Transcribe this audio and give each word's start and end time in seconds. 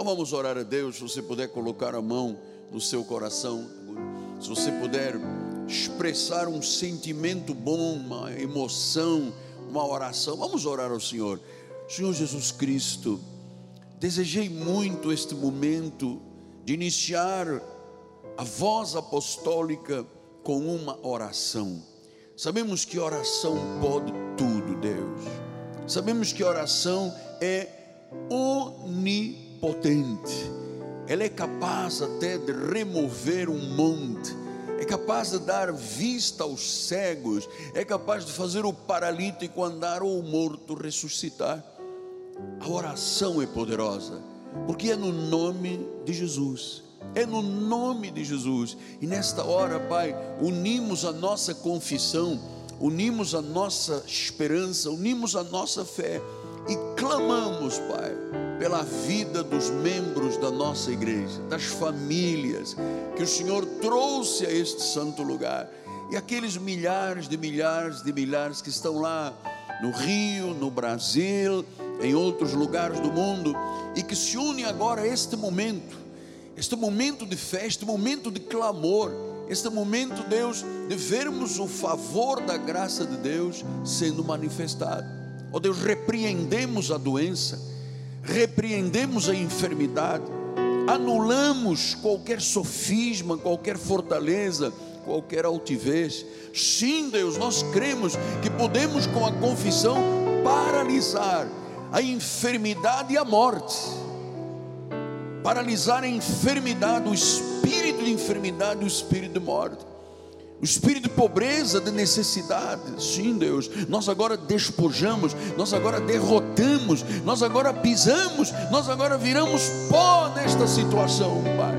Então 0.00 0.14
vamos 0.14 0.32
orar 0.32 0.56
a 0.56 0.62
Deus, 0.62 0.96
se 0.96 1.02
você 1.02 1.20
puder 1.20 1.48
colocar 1.48 1.94
a 1.94 2.00
mão 2.00 2.38
no 2.72 2.80
seu 2.80 3.04
coração, 3.04 3.68
se 4.40 4.48
você 4.48 4.72
puder 4.72 5.16
expressar 5.68 6.48
um 6.48 6.62
sentimento 6.62 7.52
bom, 7.52 7.96
uma 7.96 8.32
emoção, 8.32 9.30
uma 9.68 9.86
oração, 9.86 10.38
vamos 10.38 10.64
orar 10.64 10.90
ao 10.90 10.98
Senhor. 10.98 11.38
Senhor 11.86 12.14
Jesus 12.14 12.50
Cristo, 12.50 13.20
desejei 13.98 14.48
muito 14.48 15.12
este 15.12 15.34
momento 15.34 16.18
de 16.64 16.72
iniciar 16.72 17.46
a 18.38 18.42
voz 18.42 18.96
apostólica 18.96 20.06
com 20.42 20.60
uma 20.60 20.98
oração. 21.06 21.84
Sabemos 22.38 22.86
que 22.86 22.98
oração 22.98 23.54
pode 23.82 24.14
tudo, 24.38 24.80
Deus. 24.80 25.20
Sabemos 25.86 26.32
que 26.32 26.42
oração 26.42 27.14
é 27.38 27.68
onipotente. 29.60 30.50
Ela 31.06 31.24
é 31.24 31.28
capaz 31.28 32.00
até 32.00 32.38
de 32.38 32.52
remover 32.52 33.48
um 33.48 33.74
monte, 33.74 34.34
é 34.78 34.84
capaz 34.84 35.32
de 35.32 35.38
dar 35.40 35.72
vista 35.72 36.44
aos 36.44 36.86
cegos, 36.86 37.48
é 37.74 37.84
capaz 37.84 38.24
de 38.24 38.32
fazer 38.32 38.64
o 38.64 38.72
paralítico 38.72 39.62
andar 39.62 40.02
ou 40.02 40.18
o 40.18 40.22
morto 40.22 40.74
ressuscitar. 40.74 41.62
A 42.60 42.68
oração 42.68 43.42
é 43.42 43.46
poderosa, 43.46 44.22
porque 44.66 44.90
é 44.90 44.96
no 44.96 45.12
nome 45.12 45.86
de 46.04 46.12
Jesus. 46.12 46.84
É 47.14 47.26
no 47.26 47.42
nome 47.42 48.10
de 48.10 48.24
Jesus. 48.24 48.76
E 49.00 49.06
nesta 49.06 49.42
hora, 49.44 49.80
Pai, 49.80 50.14
unimos 50.40 51.04
a 51.04 51.12
nossa 51.12 51.54
confissão, 51.54 52.40
unimos 52.78 53.34
a 53.34 53.42
nossa 53.42 54.04
esperança, 54.06 54.90
unimos 54.90 55.34
a 55.34 55.42
nossa 55.42 55.84
fé 55.84 56.22
clamamos, 57.00 57.78
Pai, 57.78 58.14
pela 58.58 58.82
vida 58.82 59.42
dos 59.42 59.70
membros 59.70 60.36
da 60.36 60.50
nossa 60.50 60.92
igreja, 60.92 61.40
das 61.48 61.64
famílias 61.64 62.76
que 63.16 63.22
o 63.22 63.26
Senhor 63.26 63.64
trouxe 63.80 64.44
a 64.44 64.52
este 64.52 64.82
santo 64.82 65.22
lugar. 65.22 65.66
E 66.12 66.16
aqueles 66.16 66.58
milhares 66.58 67.26
de 67.26 67.38
milhares 67.38 68.02
de 68.02 68.12
milhares 68.12 68.60
que 68.60 68.68
estão 68.68 68.98
lá 68.98 69.32
no 69.82 69.90
Rio, 69.90 70.52
no 70.52 70.70
Brasil, 70.70 71.64
em 72.02 72.14
outros 72.14 72.52
lugares 72.52 73.00
do 73.00 73.10
mundo 73.10 73.54
e 73.96 74.02
que 74.02 74.14
se 74.14 74.36
unem 74.36 74.66
agora 74.66 75.00
a 75.00 75.06
este 75.06 75.36
momento 75.36 75.98
este 76.56 76.76
momento 76.76 77.24
de 77.24 77.36
fé, 77.36 77.66
este 77.66 77.86
momento 77.86 78.30
de 78.30 78.38
clamor, 78.38 79.12
este 79.48 79.70
momento, 79.70 80.22
Deus, 80.28 80.62
de 80.88 80.94
vermos 80.94 81.58
o 81.58 81.66
favor 81.66 82.38
da 82.42 82.58
graça 82.58 83.06
de 83.06 83.16
Deus 83.16 83.64
sendo 83.82 84.22
manifestado. 84.22 85.19
Ó 85.52 85.56
oh, 85.56 85.60
Deus, 85.60 85.78
repreendemos 85.78 86.90
a 86.90 86.98
doença, 86.98 87.60
repreendemos 88.22 89.28
a 89.28 89.34
enfermidade, 89.34 90.24
anulamos 90.88 91.94
qualquer 91.94 92.40
sofisma, 92.40 93.36
qualquer 93.36 93.76
fortaleza, 93.76 94.72
qualquer 95.04 95.44
altivez. 95.44 96.24
Sim, 96.54 97.10
Deus, 97.10 97.36
nós 97.36 97.62
cremos 97.72 98.14
que 98.42 98.50
podemos, 98.50 99.06
com 99.06 99.26
a 99.26 99.32
confissão, 99.32 99.98
paralisar 100.44 101.48
a 101.92 102.00
enfermidade 102.00 103.14
e 103.14 103.18
a 103.18 103.24
morte 103.24 103.76
paralisar 105.42 106.04
a 106.04 106.08
enfermidade, 106.08 107.08
o 107.08 107.14
espírito 107.14 108.04
de 108.04 108.12
enfermidade, 108.12 108.84
o 108.84 108.86
espírito 108.86 109.32
de 109.38 109.40
morte, 109.40 109.84
o 110.60 110.64
espírito 110.64 111.08
de 111.08 111.14
pobreza, 111.14 111.80
de 111.80 111.90
necessidade. 111.90 113.02
Sim, 113.02 113.38
Deus, 113.38 113.70
nós 113.88 114.08
agora 114.08 114.36
despojamos, 114.36 115.34
nós 115.56 115.72
agora 115.72 116.00
derrotamos, 116.00 117.02
nós 117.24 117.42
agora 117.42 117.72
pisamos, 117.72 118.52
nós 118.70 118.88
agora 118.88 119.16
viramos 119.16 119.62
pó 119.88 120.28
nesta 120.34 120.66
situação, 120.66 121.42
Pai, 121.56 121.78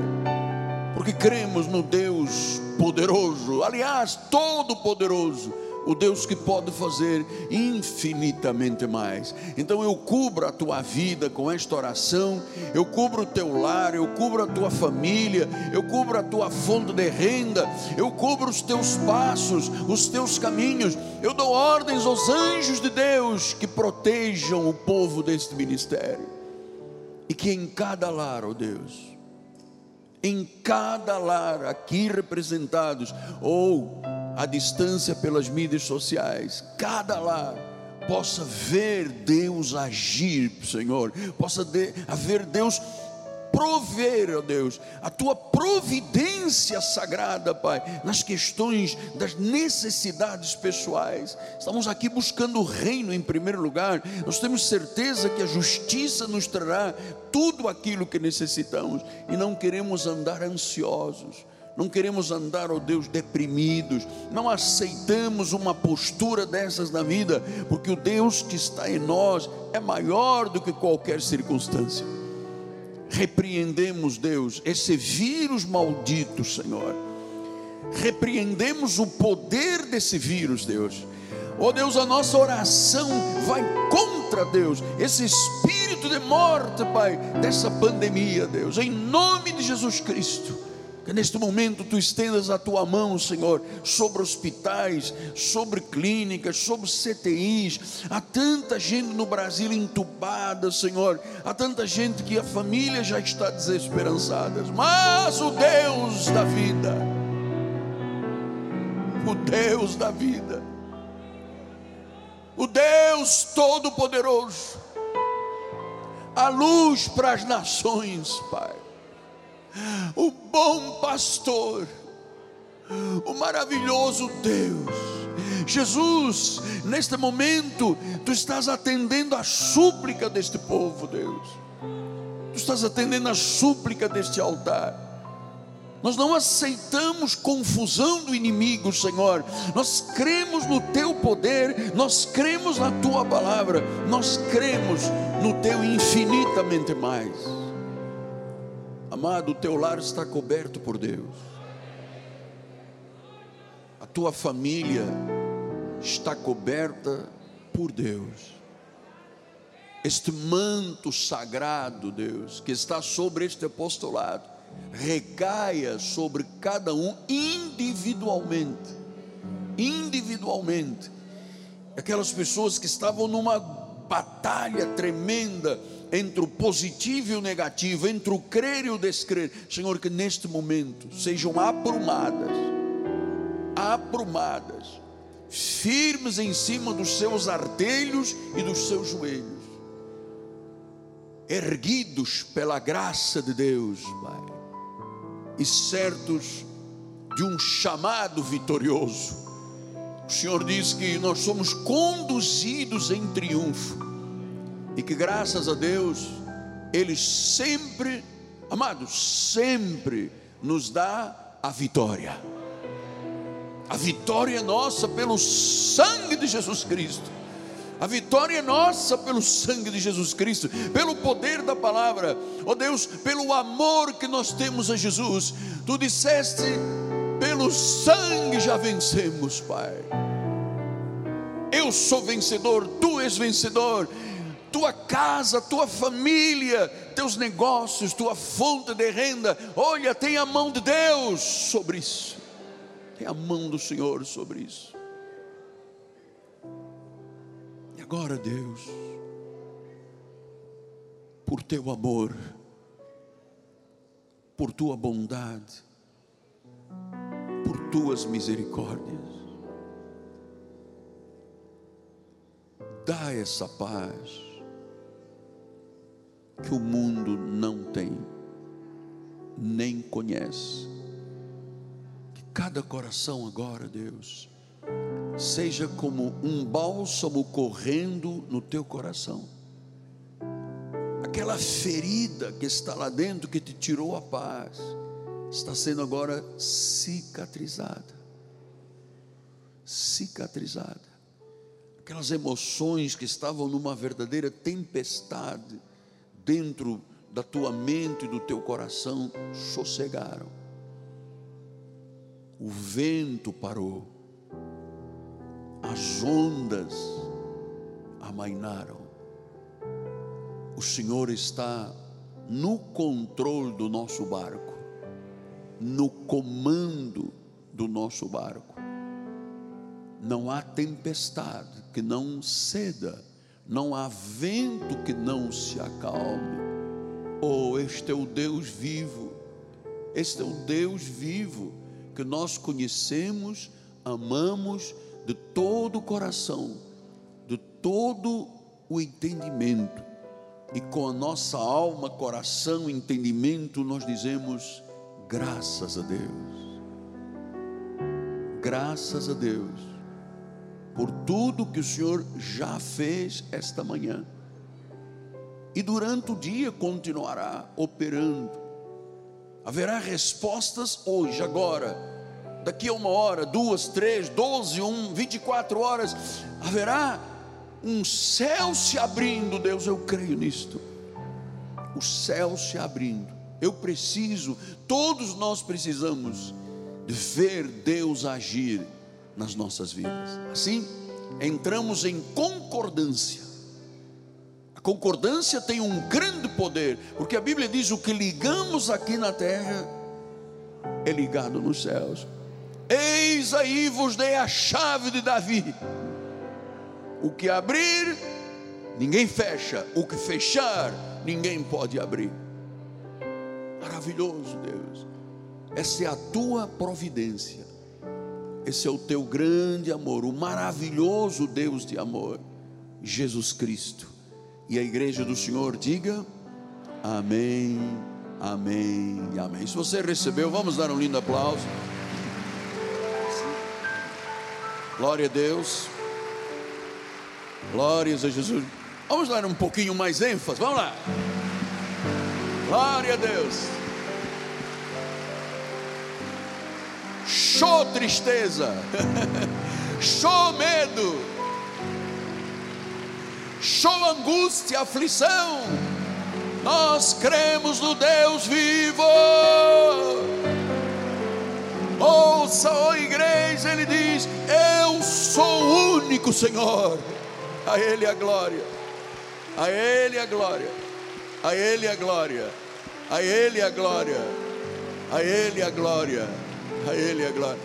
porque 0.94 1.12
cremos 1.12 1.66
no 1.66 1.82
Deus 1.82 2.60
poderoso, 2.78 3.62
aliás, 3.62 4.18
todo-poderoso 4.30 5.61
o 5.86 5.94
Deus 5.94 6.26
que 6.26 6.36
pode 6.36 6.70
fazer 6.70 7.24
infinitamente 7.50 8.86
mais. 8.86 9.34
Então 9.56 9.82
eu 9.82 9.94
cubro 9.96 10.46
a 10.46 10.52
tua 10.52 10.80
vida 10.82 11.28
com 11.28 11.50
esta 11.50 11.74
oração, 11.74 12.42
eu 12.74 12.84
cubro 12.84 13.22
o 13.22 13.26
teu 13.26 13.60
lar, 13.60 13.94
eu 13.94 14.06
cubro 14.08 14.42
a 14.42 14.46
tua 14.46 14.70
família, 14.70 15.48
eu 15.72 15.82
cubro 15.82 16.18
a 16.18 16.22
tua 16.22 16.50
fonte 16.50 16.92
de 16.92 17.08
renda, 17.08 17.68
eu 17.96 18.10
cubro 18.10 18.48
os 18.48 18.62
teus 18.62 18.96
passos, 18.98 19.68
os 19.88 20.08
teus 20.08 20.38
caminhos. 20.38 20.96
Eu 21.22 21.34
dou 21.34 21.50
ordens 21.50 22.04
aos 22.04 22.28
anjos 22.28 22.80
de 22.80 22.90
Deus 22.90 23.54
que 23.54 23.66
protejam 23.66 24.68
o 24.68 24.74
povo 24.74 25.22
deste 25.22 25.54
ministério. 25.54 26.26
E 27.28 27.34
que 27.34 27.50
em 27.50 27.66
cada 27.66 28.10
lar, 28.10 28.44
ó 28.44 28.48
oh 28.50 28.54
Deus, 28.54 29.16
em 30.22 30.44
cada 30.62 31.18
lar 31.18 31.64
aqui 31.64 32.08
representados, 32.08 33.12
ou 33.40 34.02
à 34.36 34.46
distância 34.46 35.14
pelas 35.14 35.48
mídias 35.48 35.82
sociais, 35.82 36.64
cada 36.78 37.18
lar 37.18 37.54
possa 38.06 38.44
ver 38.44 39.08
Deus 39.08 39.74
agir, 39.74 40.52
Senhor, 40.64 41.12
possa 41.38 41.66
haver 42.08 42.44
Deus 42.46 42.80
prover, 43.52 44.34
ó 44.36 44.40
Deus, 44.40 44.80
a 45.02 45.10
tua 45.10 45.36
providência 45.36 46.80
sagrada, 46.80 47.54
Pai, 47.54 47.82
nas 48.02 48.22
questões 48.22 48.96
das 49.14 49.34
necessidades 49.34 50.54
pessoais. 50.54 51.36
Estamos 51.58 51.86
aqui 51.86 52.08
buscando 52.08 52.58
o 52.58 52.64
reino 52.64 53.12
em 53.12 53.20
primeiro 53.20 53.60
lugar. 53.60 54.02
Nós 54.24 54.40
temos 54.40 54.66
certeza 54.66 55.28
que 55.28 55.42
a 55.42 55.46
justiça 55.46 56.26
nos 56.26 56.46
trará 56.46 56.94
tudo 57.30 57.68
aquilo 57.68 58.06
que 58.06 58.18
necessitamos 58.18 59.02
e 59.28 59.36
não 59.36 59.54
queremos 59.54 60.06
andar 60.06 60.42
ansiosos 60.42 61.44
não 61.76 61.88
queremos 61.88 62.30
andar, 62.30 62.70
ó 62.70 62.76
oh 62.76 62.80
Deus, 62.80 63.08
deprimidos, 63.08 64.06
não 64.30 64.48
aceitamos 64.48 65.52
uma 65.54 65.74
postura 65.74 66.44
dessas 66.44 66.90
na 66.90 67.02
vida, 67.02 67.42
porque 67.68 67.90
o 67.90 67.96
Deus 67.96 68.42
que 68.42 68.56
está 68.56 68.90
em 68.90 68.98
nós 68.98 69.48
é 69.72 69.80
maior 69.80 70.50
do 70.50 70.60
que 70.60 70.72
qualquer 70.72 71.22
circunstância. 71.22 72.04
Repreendemos, 73.08 74.18
Deus, 74.18 74.60
esse 74.64 74.96
vírus 74.96 75.64
maldito, 75.64 76.44
Senhor. 76.44 76.94
Repreendemos 77.94 78.98
o 78.98 79.06
poder 79.06 79.86
desse 79.86 80.18
vírus, 80.18 80.66
Deus. 80.66 81.06
Ó 81.58 81.68
oh 81.68 81.72
Deus, 81.72 81.96
a 81.96 82.04
nossa 82.04 82.36
oração 82.36 83.08
vai 83.46 83.62
contra 83.88 84.44
Deus, 84.46 84.82
esse 84.98 85.24
espírito 85.24 86.08
de 86.08 86.18
morte, 86.18 86.84
Pai, 86.92 87.16
dessa 87.40 87.70
pandemia, 87.70 88.46
Deus, 88.46 88.76
em 88.76 88.90
nome 88.90 89.52
de 89.52 89.62
Jesus 89.62 90.00
Cristo 90.00 90.71
que 91.12 91.14
neste 91.14 91.36
momento 91.36 91.84
tu 91.84 91.98
estendas 91.98 92.48
a 92.48 92.58
tua 92.58 92.86
mão, 92.86 93.18
Senhor, 93.18 93.60
sobre 93.84 94.22
hospitais, 94.22 95.12
sobre 95.36 95.82
clínicas, 95.82 96.56
sobre 96.56 96.88
CTIs. 96.88 98.04
Há 98.08 98.18
tanta 98.18 98.80
gente 98.80 99.08
no 99.08 99.26
Brasil 99.26 99.70
entubada, 99.70 100.70
Senhor. 100.70 101.20
Há 101.44 101.52
tanta 101.52 101.86
gente 101.86 102.22
que 102.22 102.38
a 102.38 102.42
família 102.42 103.04
já 103.04 103.18
está 103.18 103.50
desesperançada. 103.50 104.62
Mas 104.74 105.38
o 105.42 105.50
Deus 105.50 106.26
da 106.30 106.44
vida, 106.44 106.96
o 109.26 109.34
Deus 109.34 109.94
da 109.94 110.10
vida, 110.10 110.62
o 112.56 112.66
Deus 112.66 113.48
Todo-Poderoso, 113.54 114.78
a 116.34 116.48
luz 116.48 117.06
para 117.06 117.32
as 117.32 117.44
nações, 117.44 118.30
Pai 118.50 118.81
o 120.14 120.30
bom 120.30 121.00
pastor, 121.00 121.86
o 123.24 123.34
maravilhoso 123.34 124.30
Deus. 124.42 125.12
Jesus, 125.66 126.60
neste 126.84 127.16
momento, 127.16 127.96
tu 128.24 128.32
estás 128.32 128.68
atendendo 128.68 129.34
a 129.34 129.42
súplica 129.42 130.28
deste 130.28 130.58
povo, 130.58 131.06
Deus. 131.06 131.48
Tu 132.52 132.58
estás 132.58 132.84
atendendo 132.84 133.28
a 133.28 133.34
súplica 133.34 134.08
deste 134.08 134.40
altar. 134.40 135.12
Nós 136.02 136.16
não 136.16 136.34
aceitamos 136.34 137.36
confusão 137.36 138.24
do 138.24 138.34
inimigo, 138.34 138.92
Senhor. 138.92 139.44
Nós 139.74 140.04
cremos 140.16 140.66
no 140.66 140.80
teu 140.80 141.14
poder, 141.14 141.92
nós 141.94 142.26
cremos 142.26 142.76
na 142.76 142.90
tua 143.00 143.24
palavra, 143.24 143.82
nós 144.08 144.36
cremos 144.50 145.02
no 145.40 145.54
teu 145.62 145.84
infinitamente 145.84 146.92
mais. 146.92 147.32
Amado, 149.12 149.52
o 149.52 149.54
teu 149.54 149.76
lar 149.76 149.98
está 149.98 150.24
coberto 150.24 150.80
por 150.80 150.96
Deus. 150.96 151.34
A 154.00 154.06
tua 154.06 154.32
família 154.32 155.04
está 156.00 156.34
coberta 156.34 157.28
por 157.74 157.92
Deus. 157.92 158.54
Este 160.02 160.32
manto 160.32 161.12
sagrado, 161.12 162.10
Deus, 162.10 162.60
que 162.60 162.72
está 162.72 163.02
sobre 163.02 163.44
este 163.44 163.66
apostolado, 163.66 164.48
recaia 164.90 165.98
sobre 165.98 166.46
cada 166.58 166.94
um 166.94 167.14
individualmente. 167.28 168.96
Individualmente. 169.76 171.10
Aquelas 171.98 172.32
pessoas 172.32 172.78
que 172.78 172.86
estavam 172.86 173.28
numa 173.28 173.81
batalha 174.12 174.88
tremenda 174.88 175.80
entre 176.12 176.42
o 176.42 176.46
positivo 176.46 177.32
e 177.32 177.36
o 177.36 177.40
negativo, 177.40 178.06
entre 178.06 178.30
o 178.30 178.38
crer 178.38 178.84
e 178.84 178.90
o 178.90 178.98
descrer. 178.98 179.50
Senhor, 179.70 179.98
que 179.98 180.10
neste 180.10 180.46
momento 180.46 181.08
sejam 181.14 181.58
aprumadas, 181.58 182.50
aprumadas, 183.74 185.00
firmes 185.48 186.38
em 186.38 186.52
cima 186.52 186.92
dos 186.92 187.16
seus 187.16 187.48
artelhos 187.48 188.36
e 188.54 188.62
dos 188.62 188.86
seus 188.86 189.08
joelhos, 189.08 189.62
erguidos 191.48 192.42
pela 192.42 192.78
graça 192.78 193.40
de 193.40 193.54
Deus, 193.54 194.00
Pai, 194.22 194.42
e 195.58 195.64
certos 195.64 196.66
de 197.34 197.44
um 197.44 197.58
chamado 197.58 198.42
vitorioso. 198.42 199.51
O 200.26 200.32
Senhor 200.32 200.64
diz 200.64 200.92
que 200.92 201.18
nós 201.18 201.40
somos 201.40 201.74
conduzidos 201.74 203.10
em 203.10 203.26
triunfo 203.28 203.98
e 204.96 205.02
que 205.02 205.14
graças 205.14 205.68
a 205.68 205.74
Deus 205.74 206.28
Ele 206.92 207.16
sempre, 207.16 208.24
amados, 208.70 209.52
sempre 209.52 210.30
nos 210.62 210.90
dá 210.90 211.56
a 211.62 211.70
vitória. 211.70 212.36
A 213.88 213.96
vitória 213.96 214.58
é 214.58 214.62
nossa 214.62 215.06
pelo 215.06 215.36
sangue 215.36 216.36
de 216.36 216.46
Jesus 216.46 216.84
Cristo. 216.84 217.30
A 218.00 218.06
vitória 218.06 218.58
é 218.58 218.62
nossa 218.62 219.16
pelo 219.16 219.40
sangue 219.40 219.90
de 219.90 220.00
Jesus 220.00 220.34
Cristo, 220.34 220.68
pelo 220.92 221.14
poder 221.14 221.62
da 221.62 221.76
palavra. 221.76 222.36
Ó 222.66 222.72
oh 222.72 222.74
Deus, 222.74 223.06
pelo 223.06 223.52
amor 223.52 224.14
que 224.14 224.26
nós 224.26 224.52
temos 224.52 224.90
a 224.90 224.96
Jesus. 224.96 225.54
Tu 225.86 225.98
disseste 225.98 226.64
pelo 227.42 227.72
sangue 227.72 228.60
já 228.60 228.76
vencemos, 228.76 229.60
Pai. 229.60 229.96
Eu 231.72 231.90
sou 231.90 232.22
vencedor, 232.22 232.86
tu 233.00 233.18
és 233.18 233.36
vencedor. 233.36 234.08
Tua 234.70 234.92
casa, 234.92 235.60
tua 235.60 235.88
família, 235.88 236.88
teus 237.16 237.36
negócios, 237.36 238.12
tua 238.12 238.36
fonte 238.36 238.94
de 238.94 239.10
renda, 239.10 239.58
olha, 239.74 240.14
tem 240.14 240.36
a 240.36 240.46
mão 240.46 240.70
de 240.70 240.80
Deus 240.80 241.40
sobre 241.40 241.98
isso, 241.98 242.38
tem 243.18 243.26
a 243.26 243.34
mão 243.34 243.68
do 243.68 243.78
Senhor 243.78 244.24
sobre 244.24 244.60
isso. 244.60 244.94
E 247.98 248.00
agora, 248.00 248.38
Deus, 248.38 248.80
por 251.44 251.62
teu 251.62 251.90
amor, 251.90 252.34
por 254.56 254.72
tua 254.72 254.96
bondade, 254.96 255.91
por 257.72 257.78
tuas 257.88 258.26
misericórdias. 258.26 259.18
Dá 263.06 263.32
essa 263.32 263.66
paz 263.66 264.42
que 266.62 266.74
o 266.74 266.78
mundo 266.78 267.34
não 267.34 267.84
tem, 267.84 268.18
nem 269.56 270.02
conhece. 270.02 270.86
Que 272.34 272.42
cada 272.52 272.82
coração 272.82 273.46
agora, 273.46 273.88
Deus, 273.88 274.50
seja 275.38 275.88
como 275.88 276.34
um 276.42 276.66
bálsamo 276.66 277.42
correndo 277.44 278.44
no 278.50 278.60
teu 278.60 278.84
coração. 278.84 279.48
Aquela 281.24 281.56
ferida 281.56 282.52
que 282.52 282.66
está 282.66 282.94
lá 282.94 283.08
dentro 283.08 283.48
que 283.48 283.60
te 283.60 283.72
tirou 283.72 284.14
a 284.14 284.20
paz 284.20 284.78
está 285.52 285.74
sendo 285.74 286.00
agora 286.00 286.42
cicatrizada. 286.58 288.22
Cicatrizada. 289.84 291.12
Aquelas 291.98 292.30
emoções 292.30 293.14
que 293.14 293.26
estavam 293.26 293.68
numa 293.68 293.94
verdadeira 293.94 294.50
tempestade 294.50 295.78
dentro 296.44 297.02
da 297.30 297.42
tua 297.42 297.70
mente 297.70 298.24
e 298.24 298.28
do 298.28 298.40
teu 298.40 298.62
coração 298.62 299.30
sossegaram. 299.52 300.48
O 302.58 302.68
vento 302.68 303.52
parou. 303.52 304.06
As 305.82 306.22
ondas 306.22 306.94
amainaram. 308.20 309.02
O 310.76 310.80
Senhor 310.80 311.28
está 311.28 311.94
no 312.48 312.78
controle 312.78 313.72
do 313.74 313.88
nosso 313.88 314.24
barco 314.24 314.71
no 315.82 316.08
comando 316.08 317.32
do 317.72 317.88
nosso 317.88 318.28
barco. 318.28 318.76
Não 320.20 320.48
há 320.48 320.62
tempestade 320.62 321.82
que 321.92 322.00
não 322.00 322.40
ceda, 322.40 323.22
não 323.66 323.94
há 323.94 324.06
vento 324.08 325.02
que 325.04 325.12
não 325.12 325.50
se 325.50 325.80
acalme. 325.80 326.62
Oh, 327.40 327.76
este 327.78 328.12
é 328.12 328.14
o 328.14 328.24
Deus 328.24 328.68
vivo, 328.68 329.32
este 330.14 330.42
é 330.42 330.44
o 330.44 330.64
Deus 330.64 331.02
vivo 331.02 331.72
que 332.14 332.22
nós 332.22 332.56
conhecemos, 332.56 333.70
amamos 334.04 334.94
de 335.26 335.34
todo 335.34 335.98
o 335.98 336.02
coração, 336.02 336.76
de 337.48 337.56
todo 337.56 338.46
o 338.88 339.00
entendimento. 339.00 340.02
E 340.72 340.80
com 340.80 341.08
a 341.08 341.12
nossa 341.12 341.58
alma, 341.58 342.08
coração, 342.08 342.88
entendimento, 342.88 343.82
nós 343.82 344.06
dizemos: 344.06 344.82
Graças 345.32 345.96
a 345.96 346.02
Deus. 346.02 346.20
Graças 348.60 349.30
a 349.30 349.32
Deus 349.32 349.80
por 350.94 351.10
tudo 351.24 351.64
que 351.64 351.80
o 351.80 351.82
Senhor 351.82 352.22
já 352.36 352.78
fez 352.78 353.42
esta 353.50 353.82
manhã. 353.82 354.26
E 355.74 355.82
durante 355.82 356.32
o 356.32 356.36
dia 356.36 356.70
continuará 356.70 357.64
operando. 357.76 358.50
Haverá 359.64 359.98
respostas 359.98 361.00
hoje, 361.06 361.42
agora. 361.42 361.96
Daqui 362.62 362.88
a 362.88 362.92
uma 362.92 363.08
hora, 363.08 363.46
duas, 363.46 363.88
três, 363.88 364.28
doze, 364.28 364.82
um, 364.82 365.14
vinte 365.14 365.36
e 365.36 365.38
quatro 365.38 365.80
horas. 365.80 366.14
Haverá 366.60 367.18
um 367.82 368.04
céu 368.04 368.74
se 368.74 368.98
abrindo, 368.98 369.58
Deus, 369.58 369.86
eu 369.86 369.96
creio 370.00 370.36
nisto. 370.36 370.78
O 371.96 372.02
céu 372.02 372.54
se 372.58 372.76
abrindo 372.76 373.41
eu 373.62 373.72
preciso, 373.72 374.58
todos 374.88 375.36
nós 375.36 375.62
precisamos 375.62 376.52
de 377.06 377.14
ver 377.14 377.62
Deus 377.62 378.24
agir 378.24 378.84
nas 379.36 379.54
nossas 379.54 379.92
vidas. 379.92 380.30
Assim, 380.50 380.84
entramos 381.40 382.04
em 382.04 382.20
concordância. 382.34 383.40
A 384.74 384.80
concordância 384.80 385.60
tem 385.60 385.80
um 385.80 386.08
grande 386.08 386.48
poder, 386.48 386.98
porque 387.16 387.36
a 387.36 387.40
Bíblia 387.40 387.68
diz: 387.68 387.92
o 387.92 387.98
que 387.98 388.12
ligamos 388.12 388.90
aqui 388.90 389.16
na 389.16 389.32
terra 389.32 389.88
é 391.06 391.12
ligado 391.12 391.62
nos 391.62 391.82
céus. 391.82 392.26
Eis 392.88 393.54
aí 393.54 393.88
vos 393.88 394.16
dei 394.16 394.34
a 394.34 394.48
chave 394.48 395.12
de 395.12 395.22
Davi. 395.22 395.72
O 397.22 397.30
que 397.30 397.48
abrir, 397.48 398.18
ninguém 398.98 399.28
fecha, 399.28 399.86
o 399.94 400.04
que 400.04 400.16
fechar, 400.16 400.92
ninguém 401.24 401.62
pode 401.62 402.00
abrir. 402.00 402.41
Maravilhoso, 403.82 404.56
Deus. 404.58 405.06
Essa 405.74 406.04
é 406.04 406.06
a 406.06 406.16
tua 406.16 406.66
providência. 406.66 407.66
Esse 408.64 408.86
é 408.86 408.90
o 408.90 408.98
teu 408.98 409.22
grande 409.22 409.90
amor, 409.90 410.24
o 410.24 410.32
maravilhoso 410.32 411.46
Deus 411.48 411.84
de 411.84 411.98
amor, 411.98 412.38
Jesus 413.02 413.52
Cristo. 413.52 414.06
E 414.68 414.78
a 414.78 414.82
igreja 414.82 415.24
do 415.24 415.34
Senhor 415.34 415.76
diga: 415.76 416.24
Amém, 417.02 417.80
Amém 418.42 419.22
Amém. 419.38 419.66
Se 419.68 419.76
você 419.76 420.02
recebeu, 420.02 420.50
vamos 420.50 420.76
dar 420.76 420.90
um 420.90 420.98
lindo 420.98 421.16
aplauso. 421.16 421.64
Glória 424.98 425.26
a 425.26 425.28
Deus. 425.28 425.86
Glórias 427.70 428.24
a 428.24 428.30
Jesus. 428.30 428.64
Vamos 429.08 429.28
dar 429.28 429.44
um 429.44 429.54
pouquinho 429.54 429.94
mais 429.94 430.20
ênfase. 430.20 430.58
Vamos 430.58 430.76
lá. 430.76 430.92
Glória 432.72 433.12
a 433.12 433.16
Deus. 433.16 433.66
Show 437.26 437.84
tristeza. 437.92 438.74
Show 440.00 440.54
medo. 440.54 441.20
Show 443.60 444.04
angústia, 444.06 444.80
aflição. 444.80 445.60
Nós 446.64 447.12
cremos 447.20 447.78
no 447.78 447.94
Deus 447.94 448.46
vivo. 448.46 449.02
Ouça, 452.00 452.72
ó 452.72 452.94
igreja, 452.94 453.70
ele 453.70 453.84
diz: 453.84 454.26
Eu 454.48 455.02
sou 455.02 455.62
o 455.62 455.94
único 455.96 456.32
Senhor. 456.32 456.98
A 457.66 457.78
Ele 457.78 458.06
a 458.06 458.14
glória. 458.14 458.64
A 459.58 459.68
Ele 459.68 460.18
a 460.18 460.24
glória. 460.24 460.70
A 461.44 461.54
Ele 461.54 461.86
a 461.86 461.96
glória, 461.96 462.48
a 463.12 463.20
Ele 463.22 463.60
a 463.60 463.68
glória, 463.68 464.16
a 465.12 465.22
Ele 465.22 465.62
a 465.62 465.68
glória, 465.68 466.26
a 466.88 466.94
Ele 466.94 467.26
a 467.26 467.30
glória. 467.30 467.60